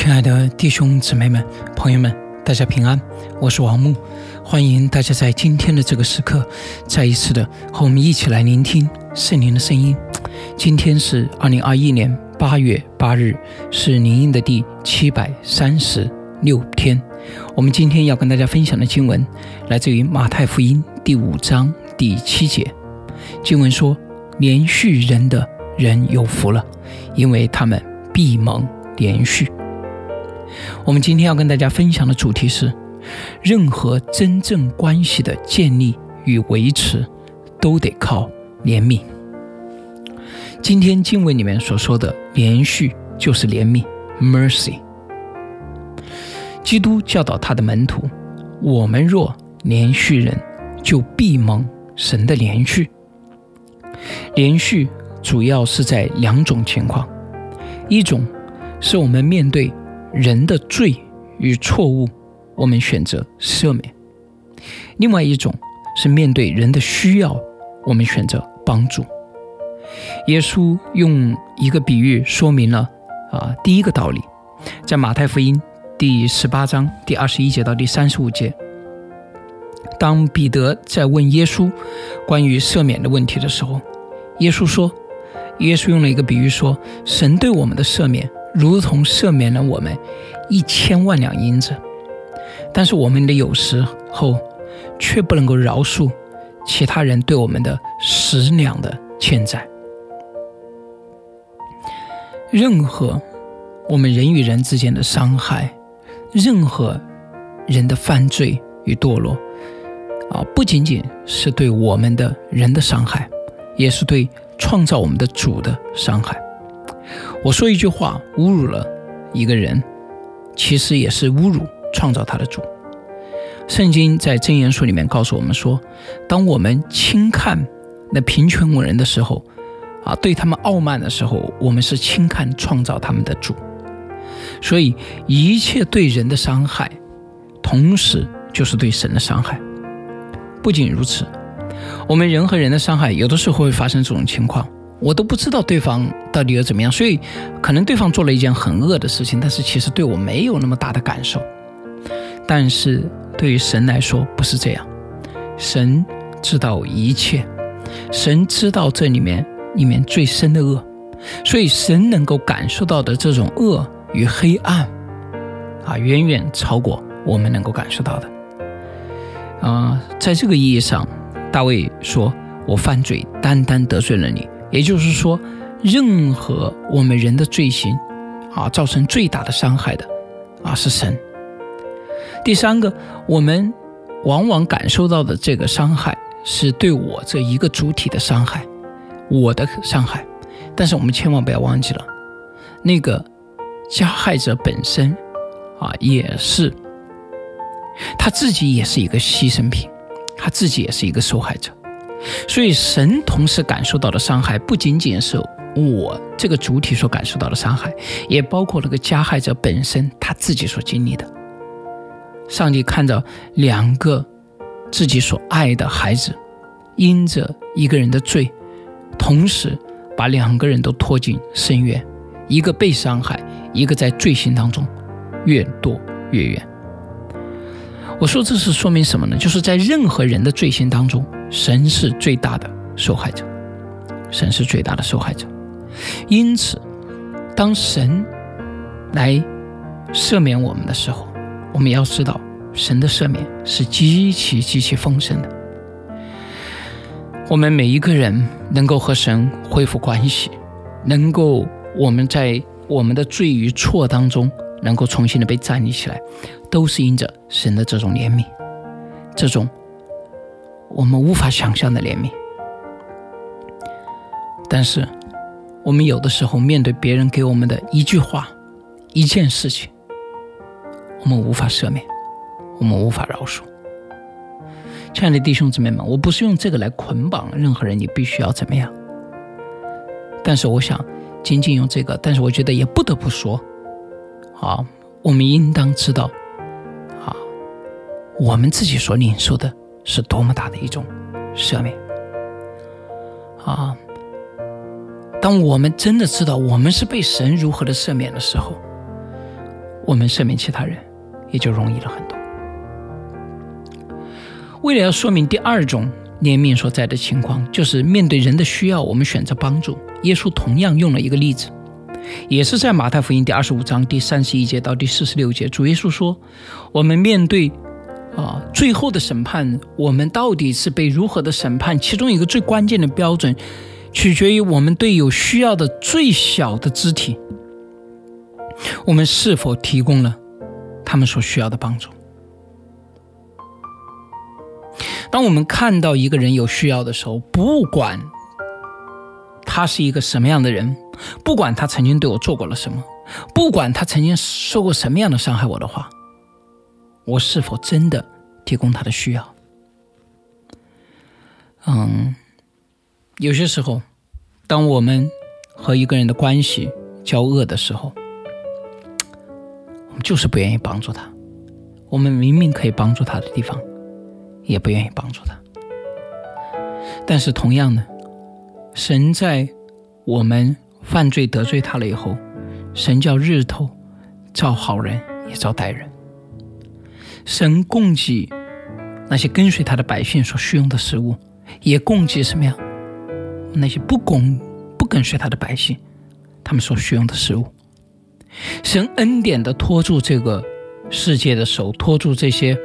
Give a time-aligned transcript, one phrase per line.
[0.00, 2.14] 亲爱的弟兄姊妹们、朋友们，
[2.44, 3.00] 大家平安，
[3.40, 3.96] 我是王木，
[4.44, 6.48] 欢迎大家在今天的这个时刻，
[6.86, 9.96] 再一次的和我们一起来聆听圣灵的声音。
[10.56, 13.36] 今天是二零二一年八月八日，
[13.72, 16.08] 是灵音的第七百三十
[16.42, 17.02] 六天。
[17.56, 19.26] 我们今天要跟大家分享的经文，
[19.66, 22.64] 来自于马太福音第五章第七节。
[23.42, 23.96] 经文说
[24.38, 25.44] ：“连续人的
[25.76, 26.64] 人有福了，
[27.16, 28.64] 因为他们必蒙
[28.96, 29.50] 连续。”
[30.84, 32.72] 我们今天要跟大家分享的主题是：
[33.42, 37.06] 任何真正关系的建立与维持，
[37.60, 38.30] 都得靠
[38.64, 39.00] 怜悯。
[40.60, 43.84] 今天经文里面所说的“连续”就是怜悯
[44.20, 44.80] （mercy）。
[46.64, 48.02] 基督教导他的门徒
[48.60, 50.36] ：“我们若连续人，
[50.82, 52.90] 就必蒙神的连续。”
[54.34, 54.88] 连续
[55.22, 57.08] 主要是在两种情况：
[57.88, 58.26] 一种
[58.80, 59.72] 是我们面对。
[60.12, 60.94] 人的罪
[61.38, 62.08] 与错误，
[62.54, 63.82] 我们选择赦免；
[64.96, 65.54] 另外一种
[65.96, 67.38] 是面对人的需要，
[67.84, 69.04] 我们选择帮助。
[70.26, 72.88] 耶稣用一个比喻说明了
[73.30, 74.20] 啊第一个道理，
[74.84, 75.60] 在马太福音
[75.96, 78.52] 第十八章第二十一节到第三十五节，
[79.98, 81.70] 当彼得在问耶稣
[82.26, 83.80] 关于赦免的问题的时候，
[84.40, 84.90] 耶稣说，
[85.58, 88.28] 耶稣用了一个比喻说，神对我们的赦免。
[88.58, 89.96] 如同赦免了我们
[90.48, 91.72] 一千万两银子，
[92.74, 94.36] 但是我们的有时候
[94.98, 96.10] 却不能够饶恕
[96.66, 99.64] 其他人对我们的十两的欠债。
[102.50, 103.20] 任何
[103.88, 105.72] 我们人与人之间的伤害，
[106.32, 107.00] 任何
[107.68, 109.38] 人的犯罪与堕落，
[110.30, 113.30] 啊，不仅仅是对我们的人的伤害，
[113.76, 116.36] 也是对创造我们的主的伤害。
[117.44, 118.86] 我说一句话，侮辱了
[119.32, 119.82] 一个人，
[120.56, 121.60] 其实也是侮辱
[121.92, 122.62] 创造他的主。
[123.66, 125.80] 圣经在箴言书里面告诉我们说，
[126.28, 127.66] 当我们轻看
[128.10, 129.44] 那贫穷人的时候，
[130.04, 133.54] 啊，对他们傲慢的时候，我们是轻看创造他们的主。
[134.62, 134.94] 所以，
[135.26, 136.90] 一切对人的伤害，
[137.62, 139.60] 同时就是对神的伤害。
[140.62, 141.26] 不仅如此，
[142.08, 144.66] 我们人和人的伤害，有的时候会发生这种情况。
[145.00, 147.18] 我都不知道对方到底要怎么样，所以
[147.62, 151.40] 可能对方做了一件很恶的事情，但是其实对我没有那么大的感受。
[152.46, 153.04] 但是
[153.36, 154.86] 对于神来说不是这样，
[155.56, 156.04] 神
[156.42, 157.46] 知道一切，
[158.10, 159.44] 神知道这里面
[159.76, 160.82] 里面最深的恶，
[161.44, 164.88] 所以神能够感受到的这种恶与黑暗，
[165.84, 168.30] 啊，远远超过我们能够感受到的。
[169.60, 171.06] 啊，在这个意义上，
[171.52, 172.32] 大卫说
[172.66, 175.38] ：“我犯罪，单单得罪了你。”也就是说，
[175.82, 177.96] 任何我们人的罪行，
[178.54, 180.08] 啊，造成最大的伤害的，
[180.62, 181.18] 啊，是神。
[182.44, 182.92] 第三个，
[183.26, 183.72] 我们
[184.24, 188.66] 往往感受到的这个伤害，是对我这一个主体的伤害，
[189.30, 190.24] 我的伤害。
[190.76, 192.06] 但是我们千万不要忘记了，
[192.82, 193.24] 那个
[193.90, 195.16] 加害者本身，
[195.80, 196.72] 啊，也是
[198.18, 199.90] 他自己也是一个牺牲品，
[200.36, 201.72] 他自己也是一个受害者。
[202.48, 205.38] 所以，神同时感受到的伤害，不仅仅是
[205.76, 207.94] 我这个主体所感受到的伤害，
[208.28, 211.30] 也包括那个加害者本身他自己所经历的。
[212.48, 213.22] 上帝看着
[213.54, 214.24] 两个
[214.90, 216.34] 自己所爱的孩子，
[216.96, 218.50] 因着一个人的罪，
[219.18, 219.78] 同时
[220.16, 222.04] 把两个人都拖进深渊，
[222.48, 223.38] 一个被伤害，
[223.72, 224.86] 一个在罪行当中
[225.44, 226.00] 越堕
[226.32, 226.68] 越远。
[228.18, 229.36] 我说这是说明什么呢？
[229.36, 233.44] 就是在任何人的罪行当中，神是最大的受害者，
[234.30, 235.46] 神是最大的受害者。
[236.28, 236.80] 因此，
[237.56, 238.24] 当神
[239.12, 239.42] 来
[240.12, 241.26] 赦免我们的时候，
[241.72, 242.40] 我们要知道，
[242.72, 245.48] 神的赦免是极其极其丰盛的。
[247.48, 250.50] 我们每一个人能够和神恢复关系，
[251.04, 251.66] 能够
[251.96, 254.50] 我们在我们的罪与错当中。
[254.80, 256.20] 能够重新的被站立起来，
[256.70, 258.44] 都是因着神的这种怜悯，
[259.34, 259.68] 这种
[260.90, 262.30] 我们无法想象的怜悯。
[264.68, 265.08] 但是，
[265.84, 268.48] 我们有的时候面对别人给我们的一句话、
[269.14, 269.90] 一件事情，
[271.24, 272.04] 我们无法赦免，
[272.78, 273.62] 我们无法饶恕。
[275.14, 278.92] 亲爱的弟兄姊妹们，我不是用这个来捆绑任何人，你必须要怎么样。
[280.44, 281.02] 但是，我想
[281.42, 283.58] 仅仅用这个，但是我觉得也不得不说。
[284.60, 284.84] 啊，
[285.22, 286.30] 我们应当知道，
[287.24, 287.34] 啊，
[288.38, 289.72] 我们自己所领受的
[290.08, 291.04] 是多么大的一种
[291.54, 291.94] 赦免。
[293.62, 293.94] 啊，
[295.38, 298.74] 当我们真的知道我们是被神如何的赦免的时候，
[300.06, 300.96] 我们赦免其他人
[301.50, 302.38] 也就容易了很多。
[304.80, 306.10] 为了要说明第二种
[306.40, 309.98] 怜悯所在的情况，就是面对人的需要，我们选择帮助。
[310.22, 311.68] 耶稣同样用了一个例子，
[312.48, 315.68] 也是在马太福音第二十五章第三十一节到第四十六节。
[315.68, 316.40] 主耶稣说
[316.92, 317.70] ：“我们面对
[318.42, 321.98] 啊最后的审判，我们到底是被如何的审判？
[321.98, 323.54] 其中一个最关键的标准，
[324.12, 327.38] 取决于我们对有需要的最小的肢体，
[329.06, 330.36] 我们是否提供了
[331.04, 332.10] 他们所需要的帮助。”
[335.30, 338.18] 当我们看到一个人有需要的时候，不管
[339.66, 340.96] 他是一个什么样的人，
[341.44, 343.04] 不管他曾经对我做过了什么，
[343.54, 346.08] 不管他曾经受过什么样的伤害我的话，
[347.28, 348.24] 我是否真的
[348.64, 349.54] 提供他的需要？
[351.86, 352.34] 嗯，
[353.36, 354.00] 有些时候，
[354.66, 355.30] 当我们
[355.76, 356.90] 和一个人的关系
[357.22, 358.10] 交恶的时候，
[360.08, 361.30] 我们就是不愿意帮助他。
[362.08, 363.78] 我们明明可以帮助他的地方。
[364.64, 365.58] 也不愿意帮助他，
[367.26, 368.06] 但是同样的，
[368.92, 369.66] 神在
[370.26, 372.36] 我们犯罪得罪他了以后，
[372.92, 373.88] 神叫日头
[374.52, 376.06] 照好人也照歹人。
[377.48, 378.46] 神供给
[379.26, 381.34] 那些跟随他的百姓所需用的食物，
[381.80, 382.76] 也供给什么呀？
[383.72, 384.60] 那些不供
[384.98, 385.96] 不跟随他的百姓，
[386.62, 387.66] 他们所需用的食物。
[388.84, 390.62] 神恩典的托住这个
[391.08, 392.78] 世界的手，托住这些。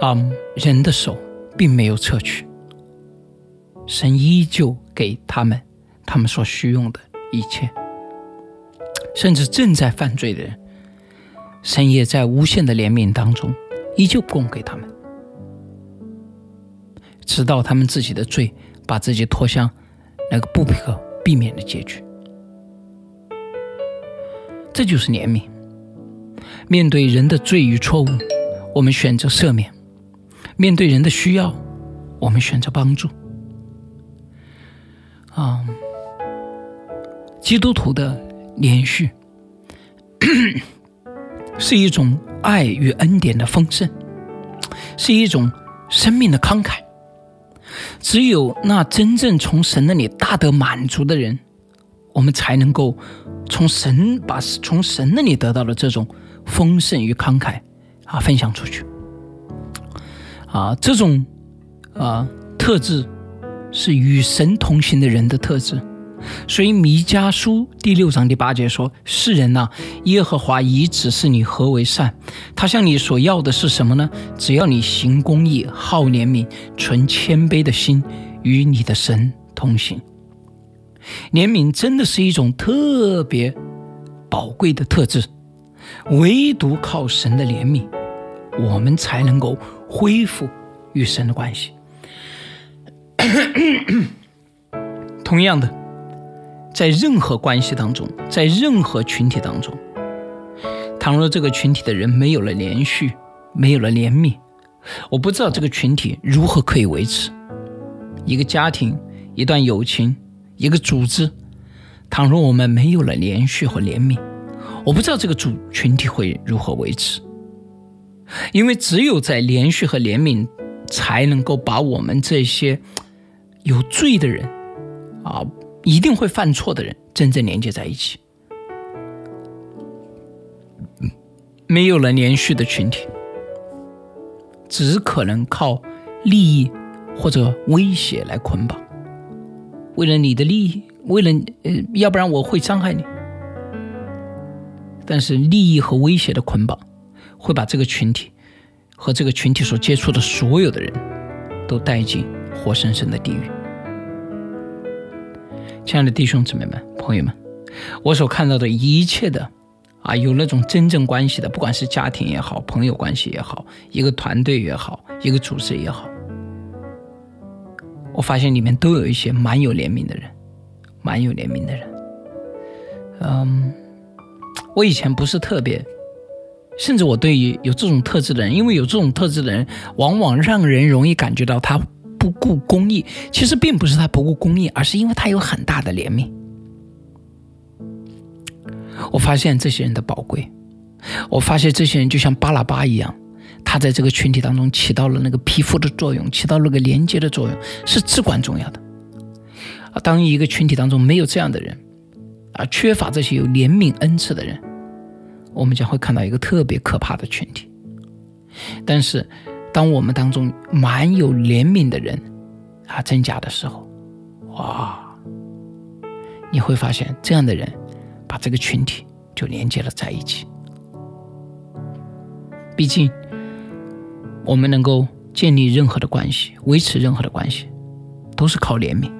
[0.00, 0.20] 啊，
[0.56, 1.16] 人的手
[1.56, 2.44] 并没有撤去，
[3.86, 5.58] 神依旧给他们
[6.04, 6.98] 他们所需用的
[7.30, 7.70] 一切，
[9.14, 10.58] 甚至正在犯罪的人，
[11.62, 13.54] 神也在无限的怜悯当中
[13.96, 14.88] 依旧供给他们，
[17.24, 18.52] 直到他们自己的罪
[18.86, 19.70] 把自己拖向
[20.30, 20.94] 那个不可
[21.24, 22.02] 避免的结局。
[24.72, 25.42] 这就是怜悯。
[26.68, 28.06] 面对人的罪与错误，
[28.74, 29.72] 我们选择赦免。
[30.56, 31.54] 面对人的需要，
[32.20, 33.08] 我们选择帮助。
[35.32, 35.64] 啊，
[37.40, 38.20] 基督徒的
[38.56, 39.10] 连续
[41.58, 43.88] 是一种爱与恩典的丰盛，
[44.96, 45.50] 是一种
[45.88, 46.78] 生命的慷慨。
[47.98, 51.38] 只有那真正从神那里大得满足的人，
[52.12, 52.96] 我们才能够
[53.48, 56.06] 从神把从神那里得到的这种
[56.44, 57.60] 丰盛与慷慨
[58.04, 58.84] 啊分享出去。
[60.46, 61.24] 啊，这种
[61.94, 63.04] 啊特质
[63.72, 65.80] 是与神同行的人的特质。
[66.48, 69.68] 所以弥迦书第六章第八节说：“世人呐，
[70.04, 72.14] 耶和华已指示你何为善。
[72.54, 74.08] 他向你所要的是什么呢？
[74.38, 78.02] 只要你行公义、好怜悯、存谦卑的心，
[78.42, 80.00] 与你的神同行。
[81.32, 83.54] 怜悯真的是一种特别
[84.30, 85.24] 宝贵的特质，
[86.10, 87.86] 唯独靠神的怜悯，
[88.58, 89.56] 我们才能够。”
[89.86, 90.48] 恢复
[90.92, 91.70] 与神的关系。
[95.24, 95.72] 同样的，
[96.74, 99.72] 在任何关系当中，在任何群体当中，
[100.98, 103.12] 倘若这个群体的人没有了连续，
[103.54, 104.34] 没有了怜悯，
[105.08, 107.30] 我不知道这个群体如何可以维持。
[108.26, 108.98] 一个家庭、
[109.36, 110.16] 一段友情、
[110.56, 111.30] 一个组织，
[112.10, 114.18] 倘若我们没有了连续和怜悯，
[114.84, 117.20] 我不知道这个组群体会如何维持。
[118.52, 120.48] 因为只有在连续和怜悯，
[120.90, 122.80] 才能够把我们这些
[123.62, 124.44] 有罪的人，
[125.22, 125.44] 啊，
[125.84, 128.18] 一定会犯错的人，真正连接在一起。
[131.66, 133.06] 没有了连续的群体，
[134.68, 135.80] 只可能靠
[136.24, 136.70] 利益
[137.16, 138.78] 或者威胁来捆绑。
[139.96, 141.30] 为了你的利益，为了
[141.62, 143.04] 呃，要不然我会伤害你。
[145.06, 146.78] 但是利益和威胁的捆绑。
[147.36, 148.32] 会把这个群体
[148.96, 150.90] 和这个群体所接触的所有的人
[151.68, 153.50] 都带进活生生的地狱。
[155.84, 157.34] 亲爱的弟兄姊妹们、朋友们，
[158.02, 159.46] 我所看到的一切的
[160.02, 166.08] 啊，有那种真正关系的，不管是家庭也好，朋友关系也好，一个团队也好，一个组织也好，
[168.14, 170.24] 我发现里面都有一些蛮有怜悯的人，
[171.02, 171.86] 蛮有怜悯的人。
[173.20, 173.72] 嗯，
[174.74, 175.84] 我以前不是特别。
[176.76, 179.64] 甚至我对于有这种特质的人，因为有这种特质的人，
[179.94, 181.80] 往往让人容易感觉到他
[182.24, 183.04] 不顾公义。
[183.30, 186.30] 其实并不是他不顾公义，而是因为他有很大的怜悯。
[189.12, 190.50] 我发现这些人的宝贵，
[191.28, 193.14] 我发现这些人就像巴拉巴一样，
[193.62, 198.80] 他在这个群体当中起到了那个皮肤的作用，起到了个连接的作用，是至关重要的。
[199.92, 201.78] 啊，当一个群体当中没有这样的人，
[202.54, 204.58] 啊，缺乏这些有怜悯恩赐的人。
[205.52, 207.68] 我们将会看到一个特别可怕的群体。
[208.86, 209.28] 但是，
[209.74, 212.16] 当我们当中满有怜悯的人
[212.86, 213.84] 啊增加的时候，
[214.52, 215.04] 哇，
[216.52, 217.70] 你会发现这样的人
[218.28, 219.04] 把这个群体
[219.34, 220.46] 就连接了在一起。
[222.76, 223.10] 毕竟，
[224.44, 227.68] 我们能够建立任何的关系，维持任何的关系，
[228.36, 229.10] 都是靠怜悯，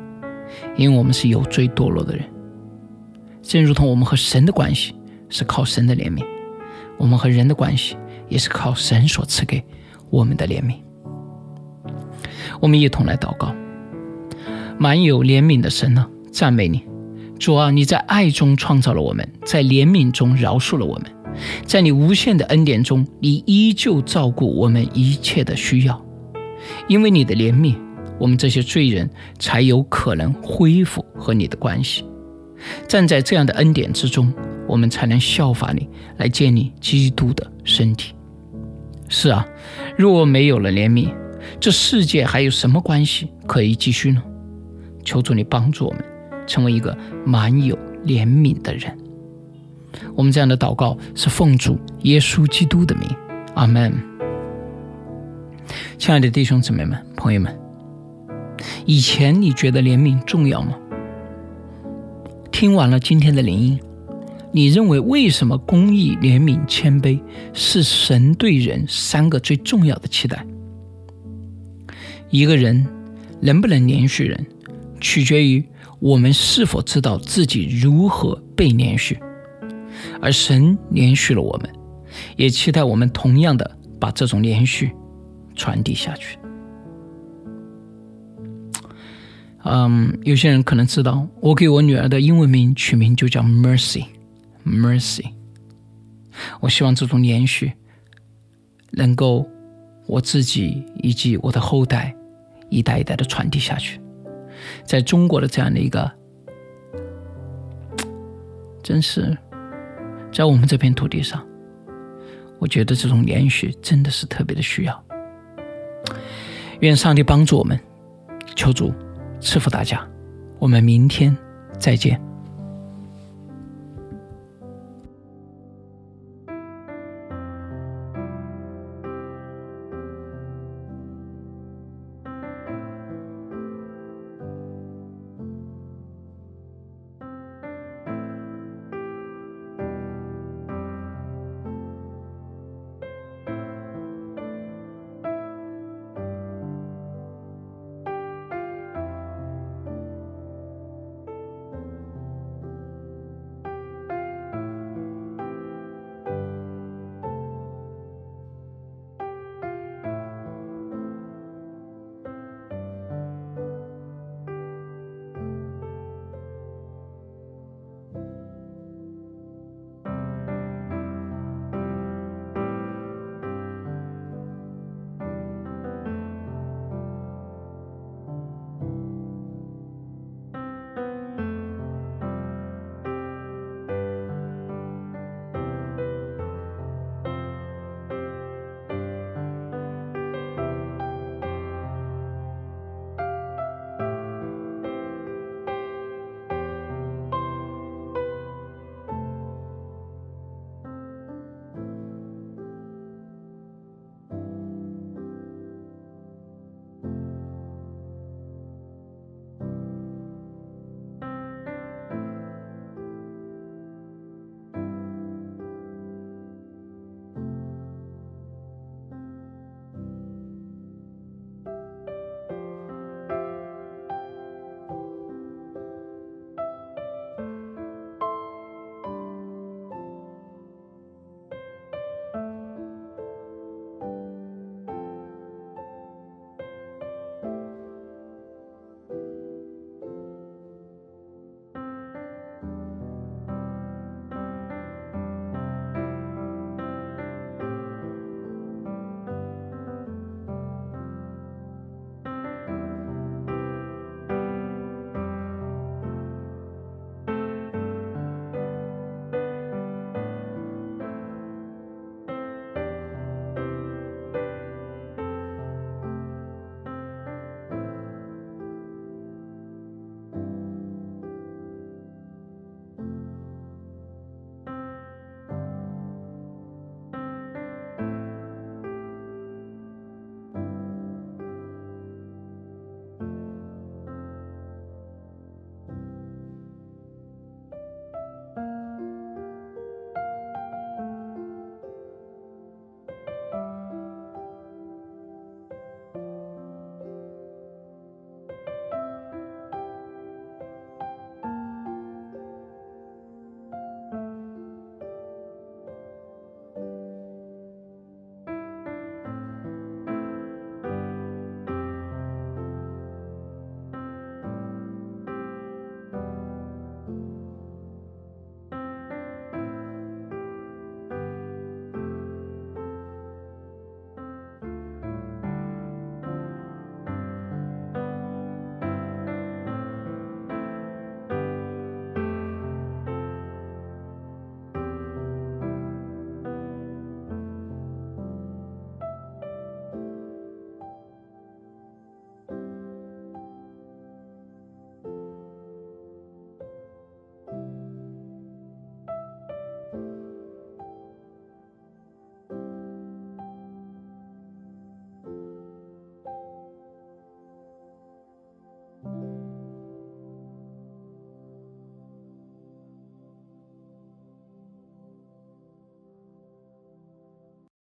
[0.76, 2.24] 因为我们是有罪堕落的人。
[3.42, 4.94] 正如同我们和神的关系
[5.28, 6.24] 是靠神的怜悯，
[6.96, 7.96] 我们和人的关系
[8.28, 9.60] 也是靠神所赐给
[10.14, 10.76] 我们的怜悯。
[12.60, 13.52] 我们一同来祷告，
[14.78, 16.84] 满有怜悯的神呢，赞美你，
[17.40, 21.10] 主啊，你在爱中创造了我们，在怜悯中饶恕了我们。
[21.66, 26.00] 在你无限的恩典中，你依旧照顾我们一切的需要，
[26.86, 27.74] 因为你的怜悯，
[28.20, 32.04] 我们这些罪人才有可能恢复和你的关系。
[32.86, 34.32] 站在这样的恩典之中，
[34.68, 38.14] 我们才能效法你，来建立基督的身体。
[39.08, 39.46] 是啊，
[39.96, 41.12] 若没有了怜悯，
[41.60, 44.22] 这世界还有什么关系可以继续呢？
[45.04, 46.02] 求主你帮助我们，
[46.46, 48.96] 成为一个满有怜悯的人。
[50.14, 53.08] 我们这样的祷告是奉主耶稣基督的名，
[53.54, 53.92] 阿门。
[55.98, 57.56] 亲爱的弟兄姊妹们、朋友们，
[58.86, 60.74] 以前你觉得怜悯重要吗？
[62.50, 63.80] 听完了今天的灵音，
[64.56, 67.20] 你认为为什么公义、怜悯、谦卑
[67.52, 70.46] 是神对人三个最重要的期待？
[72.30, 72.86] 一个人
[73.40, 74.46] 能不能连续人，
[75.00, 75.64] 取决于
[75.98, 79.18] 我们是否知道自己如何被连续。
[80.20, 81.68] 而神连续了我们，
[82.36, 83.68] 也期待我们同样的
[83.98, 84.92] 把这种连续
[85.56, 86.38] 传递下去。
[89.64, 94.04] 嗯，有些人可能知道，我给我女儿的英文名取名就叫 Mercy
[94.64, 95.26] Mercy，。
[96.60, 97.72] 我希望这种连续
[98.90, 99.48] 能够
[100.06, 102.14] 我自己以及我的后代
[102.70, 104.00] 一代一代的传递下去，
[104.84, 106.10] 在中国的这样的一个，
[108.82, 109.36] 真是。
[110.32, 111.46] 在我们这片土地上，
[112.58, 115.04] 我觉得这种连续真的是特别的需要。
[116.80, 117.78] 愿上帝帮助我们，
[118.56, 118.92] 求主
[119.40, 120.04] 赐福大家。
[120.58, 121.36] 我们明天
[121.78, 122.20] 再见。